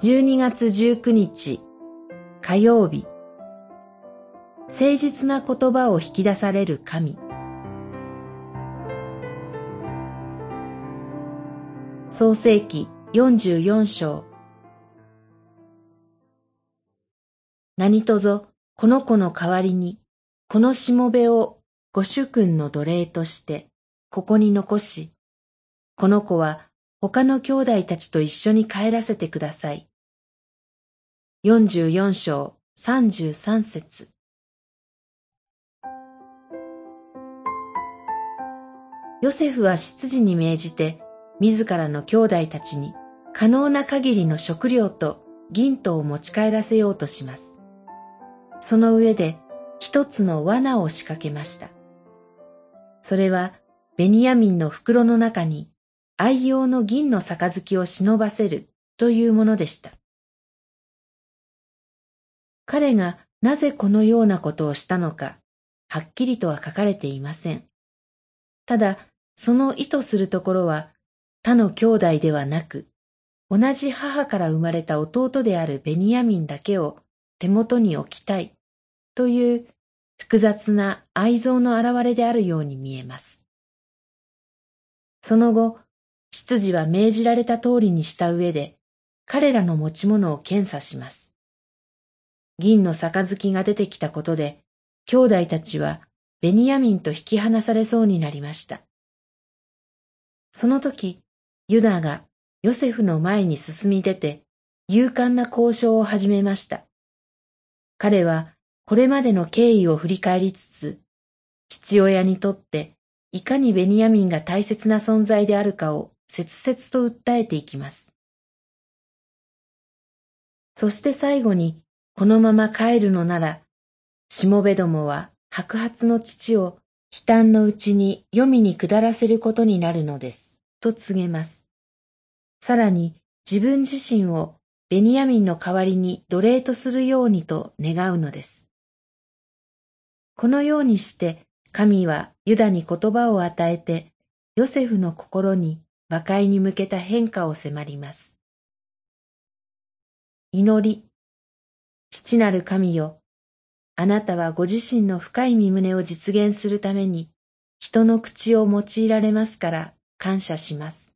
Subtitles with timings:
[0.00, 1.60] 12月19日
[2.40, 3.04] 火曜日。
[4.68, 7.18] 誠実な言葉を引き出される神。
[12.12, 14.24] 創世記44章。
[17.76, 18.46] 何とぞ
[18.76, 19.98] この子の代わりに
[20.46, 21.58] このしもべを
[21.90, 23.66] ご主君の奴隷として
[24.10, 25.10] ここに残し
[25.96, 26.68] この子は
[27.00, 29.87] 他の兄弟たちと一緒に帰らせてください。
[31.44, 34.08] 44章33節
[39.22, 41.00] ヨセフは執事に命じて
[41.38, 42.92] 自らの兄弟たちに
[43.32, 47.56] 可能な限りの食料と銀とを持ち帰らせようとします。
[48.60, 49.36] その上で
[49.78, 51.68] 一つの罠を仕掛けました。
[53.00, 53.52] それは
[53.96, 55.70] ベニヤミンの袋の中に
[56.16, 59.97] 愛用の銀の杯を忍ばせるというものでした。
[62.70, 65.38] 彼がなぜこのようなことをしたのか、
[65.88, 67.64] はっきりとは書かれていません。
[68.66, 68.98] ただ、
[69.36, 70.90] その意図するところは、
[71.42, 72.86] 他の兄弟ではなく、
[73.48, 76.98] 同じ母から生まれた弟であるベニヤミンだけを
[77.38, 78.52] 手元に置きたい
[79.14, 79.66] という
[80.20, 83.42] 複雑な愛憎の表れであるように見えます。
[85.22, 85.78] その後、
[86.34, 88.76] 執事は命じられた通りにした上で、
[89.24, 91.27] 彼らの持ち物を検査します。
[92.58, 94.58] 銀の杯が出てきたことで、
[95.06, 96.00] 兄弟たちは
[96.40, 98.82] ベニヤミンと引き離されそうになりました。
[100.52, 101.20] その時、
[101.68, 102.24] ユダが
[102.62, 104.42] ヨセフの前に進み出て、
[104.88, 106.84] 勇敢な交渉を始めました。
[107.98, 108.54] 彼は
[108.86, 111.00] これまでの経緯を振り返りつつ、
[111.68, 112.94] 父親にとって
[113.32, 118.14] いかにベニヤミンが大切な存在であるかを切々と訴えていきます。
[120.76, 121.82] そして最後に、
[122.18, 123.60] このまま帰るのなら、
[124.28, 126.80] しもべどもは白髪の父を
[127.12, 131.64] 悲嘆のうちに黄泉に下らせることになるのです、と告げます。
[132.60, 133.14] さらに
[133.48, 134.56] 自分自身を
[134.90, 138.68] ベニヤミンの代わりに奴隷とするようにと願うのです。
[140.34, 144.12] このようにして神はユダに言葉を与えて
[144.56, 148.36] ヨセフの心に和解に向けた変化を迫ります。
[150.50, 151.07] 祈り、
[152.10, 153.20] 父なる神よ、
[153.96, 157.30] あなたはご自身の深い身胸を実現するために
[157.78, 161.12] 人の口を用いられますから感謝します。